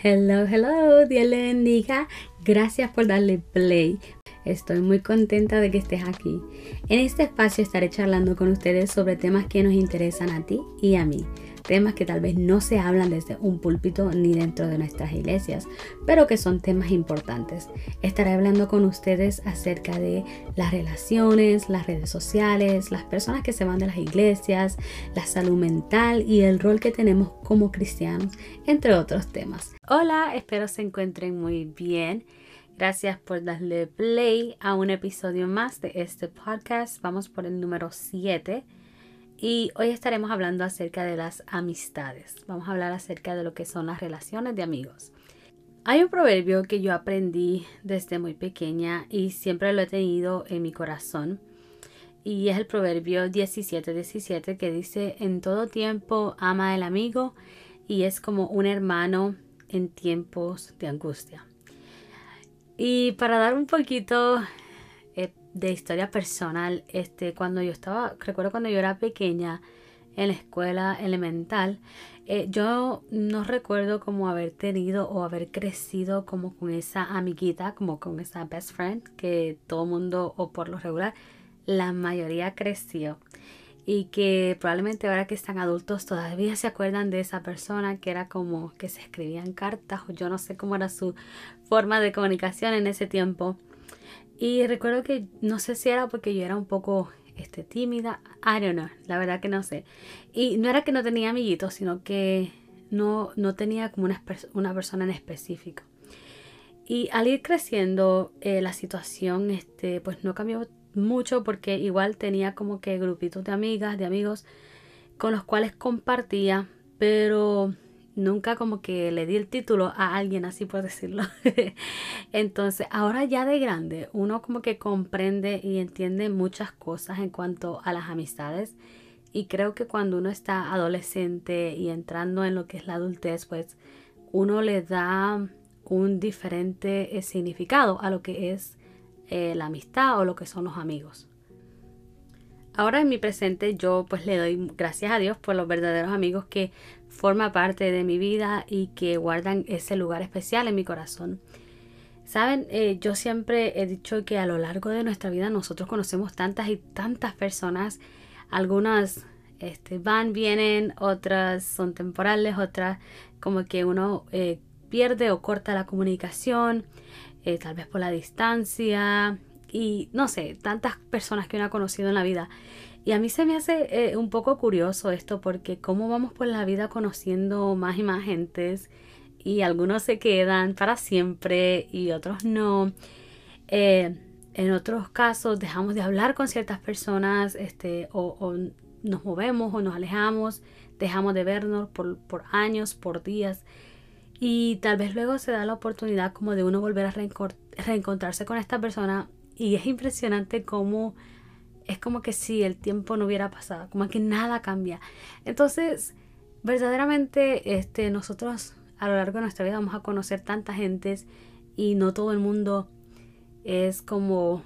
[0.00, 2.06] Hello, hello, Dios le bendiga.
[2.44, 3.98] Gracias por darle play.
[4.44, 6.40] Estoy muy contenta de que estés aquí.
[6.88, 10.94] En este espacio estaré charlando con ustedes sobre temas que nos interesan a ti y
[10.94, 11.26] a mí
[11.68, 15.68] temas que tal vez no se hablan desde un púlpito ni dentro de nuestras iglesias,
[16.06, 17.68] pero que son temas importantes.
[18.00, 20.24] Estaré hablando con ustedes acerca de
[20.56, 24.78] las relaciones, las redes sociales, las personas que se van de las iglesias,
[25.14, 28.32] la salud mental y el rol que tenemos como cristianos,
[28.66, 29.76] entre otros temas.
[29.86, 32.24] Hola, espero se encuentren muy bien.
[32.78, 37.02] Gracias por darle play a un episodio más de este podcast.
[37.02, 38.64] Vamos por el número 7
[39.40, 42.34] y hoy estaremos hablando acerca de las amistades.
[42.48, 45.12] Vamos a hablar acerca de lo que son las relaciones de amigos.
[45.84, 50.62] Hay un proverbio que yo aprendí desde muy pequeña y siempre lo he tenido en
[50.62, 51.38] mi corazón.
[52.24, 57.34] Y es el proverbio 17:17 17, que dice, en todo tiempo ama el amigo
[57.86, 59.36] y es como un hermano
[59.68, 61.46] en tiempos de angustia.
[62.76, 64.40] Y para dar un poquito
[65.54, 69.60] de historia personal, este, cuando yo estaba, recuerdo cuando yo era pequeña
[70.16, 71.78] en la escuela elemental,
[72.26, 78.00] eh, yo no recuerdo como haber tenido o haber crecido como con esa amiguita, como
[78.00, 81.14] con esa best friend que todo mundo o por lo regular
[81.64, 83.18] la mayoría creció.
[83.86, 88.28] Y que probablemente ahora que están adultos todavía se acuerdan de esa persona que era
[88.28, 91.14] como que se escribían cartas o yo no sé cómo era su
[91.68, 93.56] forma de comunicación en ese tiempo
[94.38, 98.60] y recuerdo que no sé si era porque yo era un poco este, tímida, I
[98.60, 99.84] don't know, la verdad que no sé.
[100.32, 102.52] Y no era que no tenía amiguitos, sino que
[102.90, 104.22] no, no tenía como una,
[104.54, 105.82] una persona en específico.
[106.86, 112.54] Y al ir creciendo, eh, la situación este, pues no cambió mucho porque igual tenía
[112.54, 114.44] como que grupitos de amigas, de amigos
[115.18, 117.74] con los cuales compartía, pero
[118.18, 121.22] nunca como que le di el título a alguien así por decirlo.
[122.32, 127.80] Entonces, ahora ya de grande, uno como que comprende y entiende muchas cosas en cuanto
[127.84, 128.74] a las amistades.
[129.32, 133.46] Y creo que cuando uno está adolescente y entrando en lo que es la adultez,
[133.46, 133.76] pues
[134.32, 135.48] uno le da
[135.84, 138.76] un diferente eh, significado a lo que es
[139.28, 141.28] eh, la amistad o lo que son los amigos.
[142.78, 146.44] Ahora en mi presente yo pues le doy gracias a Dios por los verdaderos amigos
[146.44, 146.70] que
[147.08, 151.40] forma parte de mi vida y que guardan ese lugar especial en mi corazón.
[152.24, 156.34] Saben, eh, yo siempre he dicho que a lo largo de nuestra vida nosotros conocemos
[156.34, 158.00] tantas y tantas personas.
[158.50, 159.24] Algunas
[159.60, 162.98] este, van, vienen, otras son temporales, otras
[163.40, 166.84] como que uno eh, pierde o corta la comunicación,
[167.44, 169.38] eh, tal vez por la distancia
[169.70, 172.48] y no sé, tantas personas que uno ha conocido en la vida.
[173.08, 176.46] Y a mí se me hace eh, un poco curioso esto porque cómo vamos por
[176.46, 178.90] la vida conociendo más y más gentes
[179.38, 182.92] y algunos se quedan para siempre y otros no.
[183.68, 184.14] Eh,
[184.52, 188.54] en otros casos dejamos de hablar con ciertas personas este, o,
[189.02, 190.60] nos movemos o nos alejamos,
[190.98, 193.64] dejamos de vernos por, por años, por días.
[194.38, 197.14] Y tal vez luego se da la oportunidad como de uno volver a
[197.86, 201.14] reencontrarse con esta persona y es impresionante cómo
[201.88, 205.00] es como que si el tiempo no hubiera pasado, como que nada cambia.
[205.44, 206.14] Entonces,
[206.62, 211.26] verdaderamente, este, nosotros a lo largo de nuestra vida vamos a conocer tantas gentes
[211.76, 212.88] y no todo el mundo
[213.64, 214.62] es como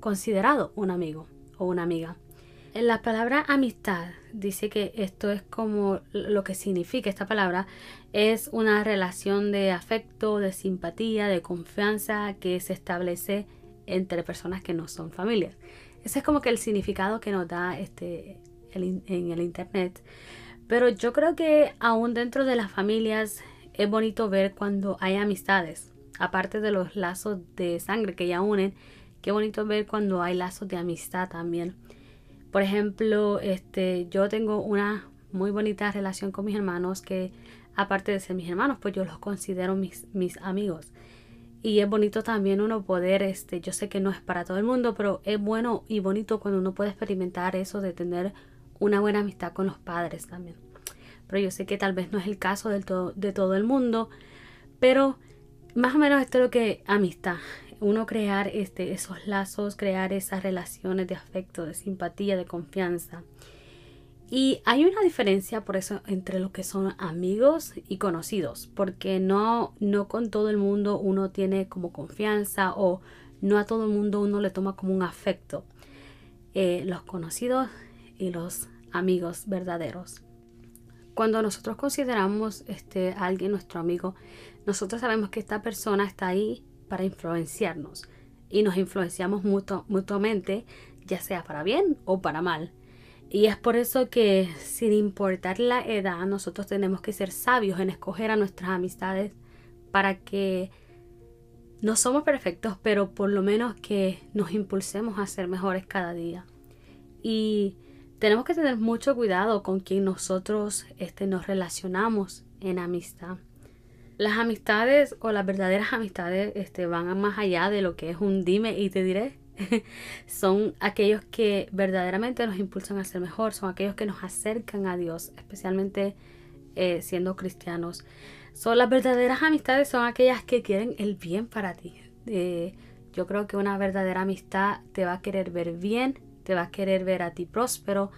[0.00, 1.26] considerado un amigo
[1.58, 2.16] o una amiga.
[2.74, 7.66] En la palabra amistad dice que esto es como lo que significa esta palabra
[8.12, 13.46] es una relación de afecto, de simpatía, de confianza que se establece
[13.86, 15.56] entre personas que no son familias.
[16.06, 18.38] Ese es como que el significado que nos da este,
[18.70, 19.02] en
[19.32, 20.00] el Internet.
[20.68, 23.42] Pero yo creo que aún dentro de las familias
[23.74, 25.90] es bonito ver cuando hay amistades.
[26.20, 28.72] Aparte de los lazos de sangre que ya unen,
[29.20, 31.74] qué bonito ver cuando hay lazos de amistad también.
[32.52, 37.32] Por ejemplo, este, yo tengo una muy bonita relación con mis hermanos que
[37.74, 40.86] aparte de ser mis hermanos, pues yo los considero mis, mis amigos.
[41.62, 44.64] Y es bonito también uno poder, este, yo sé que no es para todo el
[44.64, 48.34] mundo, pero es bueno y bonito cuando uno puede experimentar eso de tener
[48.78, 50.56] una buena amistad con los padres también.
[51.26, 52.84] Pero yo sé que tal vez no es el caso del
[53.16, 54.10] de todo el mundo,
[54.78, 55.18] pero
[55.74, 57.36] más o menos esto es lo que amistad.
[57.80, 63.22] Uno crear este, esos lazos, crear esas relaciones de afecto, de simpatía, de confianza.
[64.28, 69.74] Y hay una diferencia por eso entre lo que son amigos y conocidos, porque no,
[69.78, 73.00] no con todo el mundo uno tiene como confianza o
[73.40, 75.64] no a todo el mundo uno le toma como un afecto.
[76.54, 77.68] Eh, los conocidos
[78.16, 80.22] y los amigos verdaderos.
[81.12, 84.14] cuando nosotros consideramos este, a alguien nuestro amigo,
[84.66, 88.08] nosotros sabemos que esta persona está ahí para influenciarnos
[88.48, 90.64] y nos influenciamos mutuamente,
[91.04, 92.72] ya sea para bien o para mal.
[93.28, 97.90] Y es por eso que sin importar la edad, nosotros tenemos que ser sabios en
[97.90, 99.32] escoger a nuestras amistades
[99.90, 100.70] para que
[101.80, 106.46] no somos perfectos, pero por lo menos que nos impulsemos a ser mejores cada día.
[107.22, 107.76] Y
[108.18, 113.38] tenemos que tener mucho cuidado con quien nosotros este, nos relacionamos en amistad.
[114.16, 118.44] Las amistades o las verdaderas amistades este, van más allá de lo que es un
[118.44, 119.38] dime y te diré.
[120.26, 124.96] son aquellos que verdaderamente nos impulsan a ser mejor, son aquellos que nos acercan a
[124.96, 126.14] Dios, especialmente
[126.74, 128.04] eh, siendo cristianos.
[128.52, 131.94] Son las verdaderas amistades, son aquellas que quieren el bien para ti.
[132.26, 132.74] Eh,
[133.12, 136.70] yo creo que una verdadera amistad te va a querer ver bien, te va a
[136.70, 138.10] querer ver a ti próspero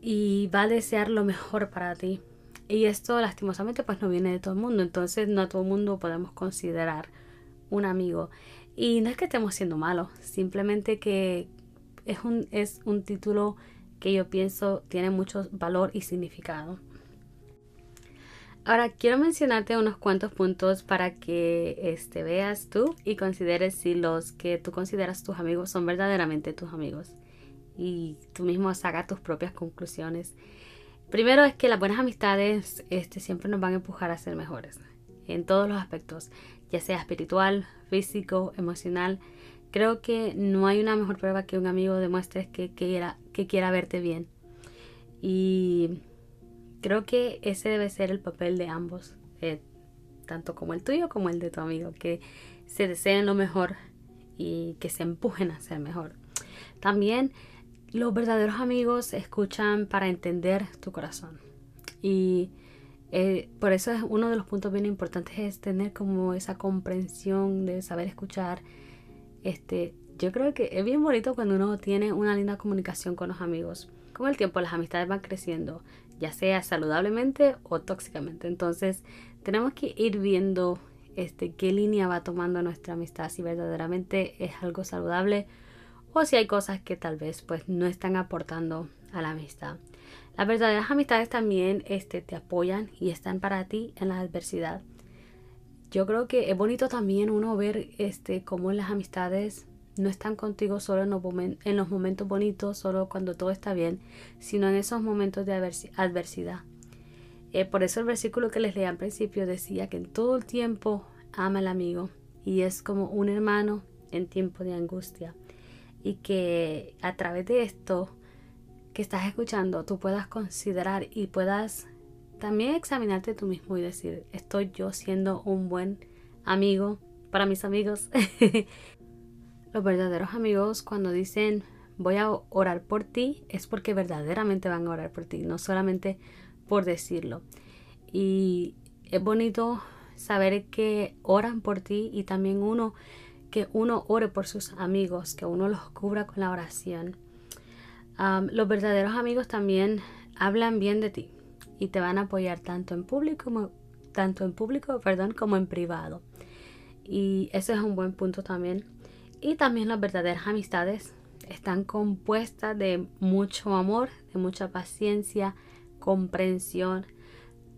[0.00, 2.20] y va a desear lo mejor para ti.
[2.68, 5.68] Y esto lastimosamente pues no viene de todo el mundo, entonces no a todo el
[5.68, 7.08] mundo podemos considerar
[7.70, 8.30] un amigo.
[8.74, 11.48] Y no es que estemos siendo malos, simplemente que
[12.06, 13.56] es un, es un título
[14.00, 16.78] que yo pienso tiene mucho valor y significado.
[18.64, 24.30] Ahora quiero mencionarte unos cuantos puntos para que este, veas tú y consideres si los
[24.30, 27.12] que tú consideras tus amigos son verdaderamente tus amigos
[27.76, 30.34] y tú mismo saca tus propias conclusiones.
[31.10, 34.78] Primero es que las buenas amistades este, siempre nos van a empujar a ser mejores
[35.26, 36.30] en todos los aspectos,
[36.72, 39.20] ya sea espiritual, físico, emocional.
[39.70, 44.26] Creo que no hay una mejor prueba que un amigo demuestre que, quiera, verte bien.
[45.20, 46.00] Y
[46.80, 49.60] creo que ese debe ser el papel de ambos, eh,
[50.26, 52.20] tanto como el tuyo como el de tu amigo, que
[52.66, 53.76] se deseen lo mejor
[54.38, 56.14] y que se empujen a ser mejor.
[56.80, 57.32] También
[57.92, 61.38] los verdaderos amigos escuchan para entender tu corazón.
[62.00, 62.50] Y
[63.14, 67.66] eh, por eso es uno de los puntos bien importantes es tener como esa comprensión
[67.66, 68.62] de saber escuchar.
[69.44, 73.42] Este, yo creo que es bien bonito cuando uno tiene una linda comunicación con los
[73.42, 73.90] amigos.
[74.14, 75.82] Con el tiempo las amistades van creciendo,
[76.20, 78.48] ya sea saludablemente o tóxicamente.
[78.48, 79.02] Entonces
[79.42, 80.78] tenemos que ir viendo
[81.14, 85.46] este, qué línea va tomando nuestra amistad, si verdaderamente es algo saludable
[86.14, 89.76] o si hay cosas que tal vez pues no están aportando a la amistad.
[90.36, 94.82] Las verdaderas amistades también este, te apoyan y están para ti en la adversidad.
[95.90, 99.66] Yo creo que es bonito también uno ver este, cómo las amistades
[99.98, 101.22] no están contigo solo en los,
[101.64, 104.00] en los momentos bonitos, solo cuando todo está bien,
[104.38, 105.52] sino en esos momentos de
[105.96, 106.60] adversidad.
[107.52, 110.46] Eh, por eso el versículo que les leí al principio decía que en todo el
[110.46, 111.04] tiempo
[111.34, 112.08] ama al amigo
[112.46, 115.34] y es como un hermano en tiempo de angustia
[116.02, 118.08] y que a través de esto
[118.92, 121.86] que estás escuchando tú puedas considerar y puedas
[122.38, 125.98] también examinarte tú mismo y decir, estoy yo siendo un buen
[126.44, 126.98] amigo
[127.30, 128.08] para mis amigos.
[129.72, 131.64] Los verdaderos amigos cuando dicen
[131.98, 136.18] voy a orar por ti es porque verdaderamente van a orar por ti, no solamente
[136.68, 137.42] por decirlo.
[138.10, 138.74] Y
[139.10, 139.82] es bonito
[140.16, 142.94] saber que oran por ti y también uno
[143.50, 147.16] que uno ore por sus amigos, que uno los cubra con la oración.
[148.18, 150.00] Los verdaderos amigos también
[150.36, 151.30] hablan bien de ti
[151.78, 153.70] y te van a apoyar tanto en público como,
[154.12, 156.22] tanto en público perdón, como en privado.
[157.04, 158.84] Y ese es un buen punto también.
[159.40, 161.14] Y también las verdaderas amistades
[161.48, 165.56] están compuestas de mucho amor, de mucha paciencia,
[165.98, 167.06] comprensión,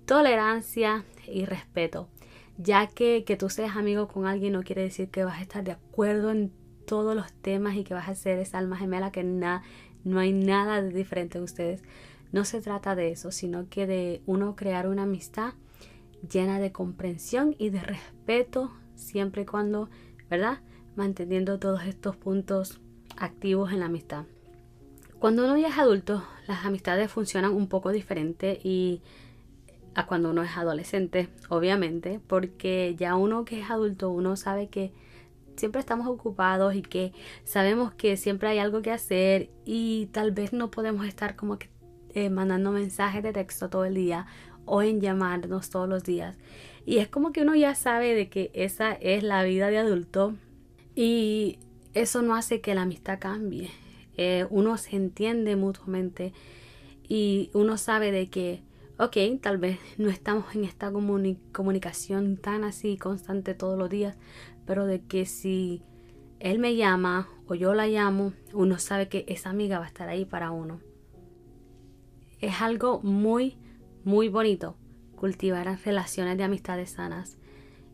[0.05, 2.09] tolerancia y respeto
[2.57, 5.65] ya que que tú seas amigo con alguien no quiere decir que vas a estar
[5.65, 6.53] de acuerdo en
[6.87, 9.63] todos los temas y que vas a ser esa alma gemela que nada
[10.05, 11.83] no hay nada de diferente en ustedes.
[12.33, 15.55] No se trata de eso, sino que de uno crear una amistad
[16.31, 19.89] llena de comprensión y de respeto, siempre y cuando,
[20.31, 20.61] ¿verdad?
[20.97, 22.81] Manteniendo todos estos puntos
[23.17, 24.25] activos en la amistad.
[25.19, 29.01] Cuando uno ya es adulto, las amistades funcionan un poco diferente y
[29.95, 34.93] a cuando uno es adolescente, obviamente, porque ya uno que es adulto, uno sabe que
[35.57, 37.13] siempre estamos ocupados y que
[37.45, 41.69] sabemos que siempre hay algo que hacer y tal vez no podemos estar como que
[42.15, 44.27] eh, mandando mensajes de texto todo el día
[44.67, 46.37] o en llamarnos todos los días.
[46.87, 50.35] Y es como que uno ya sabe de que esa es la vida de adulto
[50.95, 51.59] y
[51.93, 53.71] eso no hace que la amistad cambie.
[54.17, 56.33] Eh, uno se entiende mutuamente
[57.09, 58.63] y uno sabe de que
[58.99, 60.93] ok, tal vez no estamos en esta
[61.53, 64.17] comunicación tan así constante todos los días,
[64.67, 65.83] pero de que si
[66.41, 70.09] él me llama o yo la llamo, uno sabe que esa amiga va a estar
[70.09, 70.81] ahí para uno.
[72.41, 73.57] Es algo muy,
[74.05, 74.77] muy bonito
[75.17, 77.39] cultivar relaciones de amistades sanas.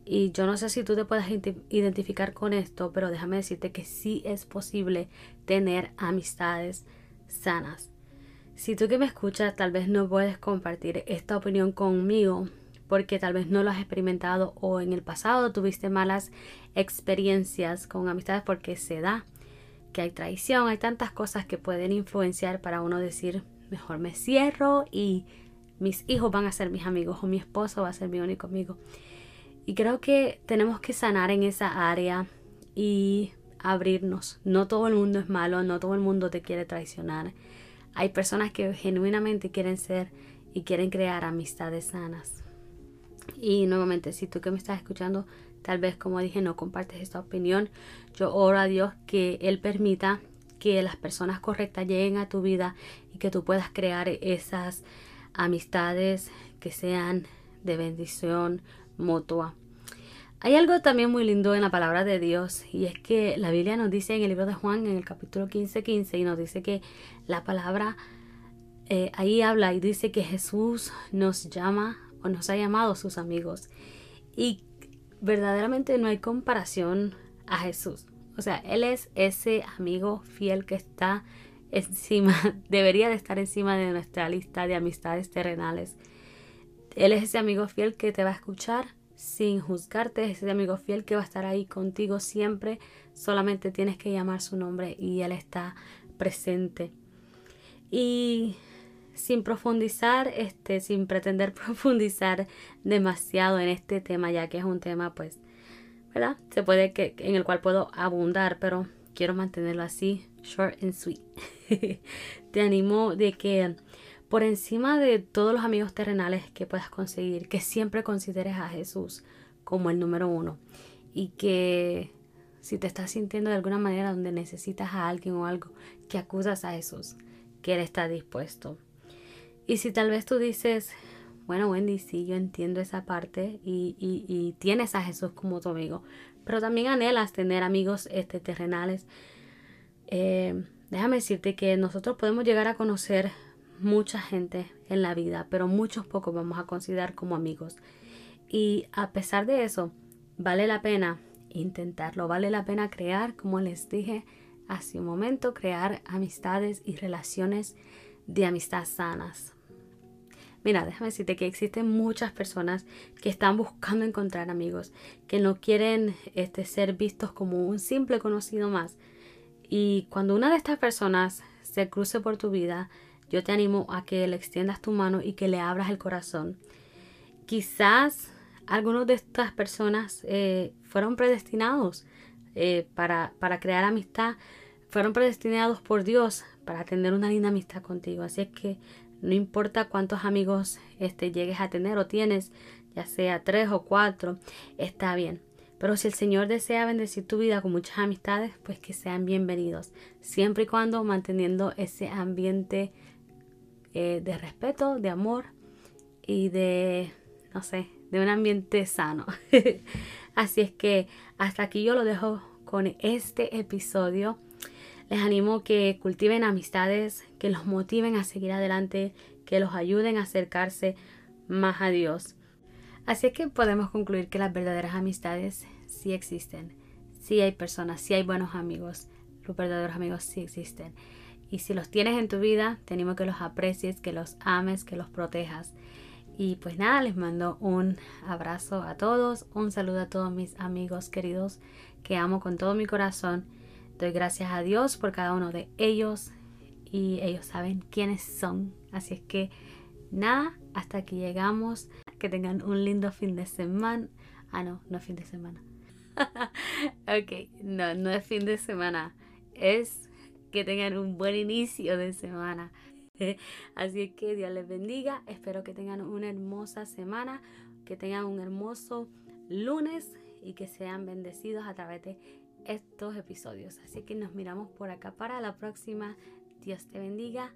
[0.04, 1.26] Y yo no sé si tú te puedes
[1.68, 5.08] identificar con esto, pero déjame decirte que sí es posible
[5.44, 6.84] tener amistades
[7.28, 7.92] sanas.
[8.56, 12.48] Si tú que me escuchas tal vez no puedes compartir esta opinión conmigo
[12.90, 16.32] porque tal vez no lo has experimentado o en el pasado tuviste malas
[16.74, 19.24] experiencias con amistades porque se da
[19.92, 24.86] que hay traición, hay tantas cosas que pueden influenciar para uno decir, mejor me cierro
[24.90, 25.24] y
[25.78, 28.48] mis hijos van a ser mis amigos o mi esposo va a ser mi único
[28.48, 28.76] amigo.
[29.66, 32.26] Y creo que tenemos que sanar en esa área
[32.74, 34.40] y abrirnos.
[34.42, 37.34] No todo el mundo es malo, no todo el mundo te quiere traicionar.
[37.94, 40.10] Hay personas que genuinamente quieren ser
[40.54, 42.42] y quieren crear amistades sanas.
[43.40, 45.26] Y nuevamente, si tú que me estás escuchando,
[45.62, 47.68] tal vez como dije, no compartes esta opinión,
[48.14, 50.20] yo oro a Dios que Él permita
[50.58, 52.74] que las personas correctas lleguen a tu vida
[53.14, 54.82] y que tú puedas crear esas
[55.34, 57.26] amistades que sean
[57.64, 58.62] de bendición
[58.98, 59.54] mutua.
[60.42, 63.76] Hay algo también muy lindo en la palabra de Dios y es que la Biblia
[63.76, 66.62] nos dice en el libro de Juan en el capítulo 15, 15 y nos dice
[66.62, 66.80] que
[67.26, 67.98] la palabra
[68.88, 73.68] eh, ahí habla y dice que Jesús nos llama o nos ha llamado sus amigos
[74.36, 74.64] y
[75.20, 77.14] verdaderamente no hay comparación
[77.46, 78.06] a Jesús.
[78.36, 81.24] O sea, Él es ese amigo fiel que está
[81.70, 82.34] encima,
[82.68, 85.96] debería de estar encima de nuestra lista de amistades terrenales.
[86.96, 90.78] Él es ese amigo fiel que te va a escuchar sin juzgarte, es ese amigo
[90.78, 92.78] fiel que va a estar ahí contigo siempre,
[93.12, 95.74] solamente tienes que llamar su nombre y Él está
[96.16, 96.90] presente.
[97.90, 98.56] Y
[99.14, 102.46] sin profundizar, este, sin pretender profundizar
[102.84, 105.38] demasiado en este tema, ya que es un tema, pues,
[106.14, 106.36] ¿verdad?
[106.50, 111.20] Se puede que en el cual puedo abundar, pero quiero mantenerlo así, short and sweet.
[112.50, 113.76] Te animo de que
[114.28, 119.24] por encima de todos los amigos terrenales que puedas conseguir, que siempre consideres a Jesús
[119.64, 120.58] como el número uno
[121.12, 122.12] y que
[122.60, 125.72] si te estás sintiendo de alguna manera donde necesitas a alguien o algo,
[126.08, 127.16] que acusas a Jesús,
[127.62, 128.78] que Él está dispuesto.
[129.70, 130.90] Y si tal vez tú dices,
[131.46, 136.02] bueno Wendy, sí, yo entiendo esa parte y, y, tienes a Jesús como tu amigo,
[136.44, 139.06] pero también anhelas tener amigos este, terrenales,
[140.08, 143.30] eh, déjame decirte que nosotros podemos llegar a conocer
[143.78, 147.76] mucha gente en la vida, pero muchos pocos vamos a considerar como amigos.
[148.48, 149.92] Y a pesar de eso,
[150.36, 154.24] vale la pena intentarlo, vale la pena crear, como les dije
[154.66, 157.76] hace un momento, crear amistades y relaciones
[158.26, 159.54] de amistad sanas.
[160.62, 162.84] Mira, déjame decirte que existen muchas personas
[163.22, 164.92] que están buscando encontrar amigos,
[165.26, 168.96] que no quieren este, ser vistos como un simple conocido más.
[169.68, 172.90] Y cuando una de estas personas se cruce por tu vida,
[173.30, 176.58] yo te animo a que le extiendas tu mano y que le abras el corazón.
[177.46, 178.32] Quizás
[178.66, 182.04] algunos de estas personas eh, fueron predestinados
[182.54, 184.34] eh, para, para crear amistad,
[184.90, 188.24] fueron predestinados por Dios para tener una linda amistad contigo.
[188.24, 188.78] Así es que
[189.22, 192.52] no importa cuántos amigos este, llegues a tener o tienes,
[192.94, 194.38] ya sea tres o cuatro,
[194.78, 195.40] está bien.
[195.78, 199.92] Pero si el Señor desea bendecir tu vida con muchas amistades, pues que sean bienvenidos,
[200.20, 202.92] siempre y cuando manteniendo ese ambiente
[203.94, 205.46] eh, de respeto, de amor
[206.26, 207.12] y de,
[207.54, 209.26] no sé, de un ambiente sano.
[210.34, 211.08] Así es que
[211.38, 214.38] hasta aquí yo lo dejo con este episodio.
[215.10, 219.12] Les animo que cultiven amistades, que los motiven a seguir adelante,
[219.44, 220.94] que los ayuden a acercarse
[221.48, 222.36] más a Dios.
[223.06, 226.76] Así que podemos concluir que las verdaderas amistades sí existen.
[227.18, 229.08] Sí hay personas, sí hay buenos amigos.
[229.44, 230.94] Los verdaderos amigos sí existen.
[231.50, 234.94] Y si los tienes en tu vida, tenemos que los aprecies, que los ames, que
[234.94, 235.74] los protejas.
[236.38, 241.08] Y pues nada, les mando un abrazo a todos, un saludo a todos mis amigos
[241.10, 241.58] queridos
[242.04, 243.44] que amo con todo mi corazón.
[244.00, 246.32] Doy gracias a Dios por cada uno de ellos
[246.90, 248.72] y ellos saben quiénes son.
[248.92, 249.50] Así es que
[250.10, 251.90] nada, hasta aquí llegamos.
[252.18, 254.08] Que tengan un lindo fin de semana.
[254.52, 255.62] Ah, no, no es fin de semana.
[256.16, 259.14] ok, no, no es fin de semana.
[259.52, 260.08] Es
[260.50, 262.72] que tengan un buen inicio de semana.
[263.74, 265.22] Así que Dios les bendiga.
[265.26, 267.42] Espero que tengan una hermosa semana,
[267.84, 269.10] que tengan un hermoso
[269.50, 270.10] lunes
[270.42, 273.78] y que sean bendecidos a través de estos episodios.
[273.78, 276.16] Así que nos miramos por acá para la próxima.
[276.60, 277.54] Dios te bendiga.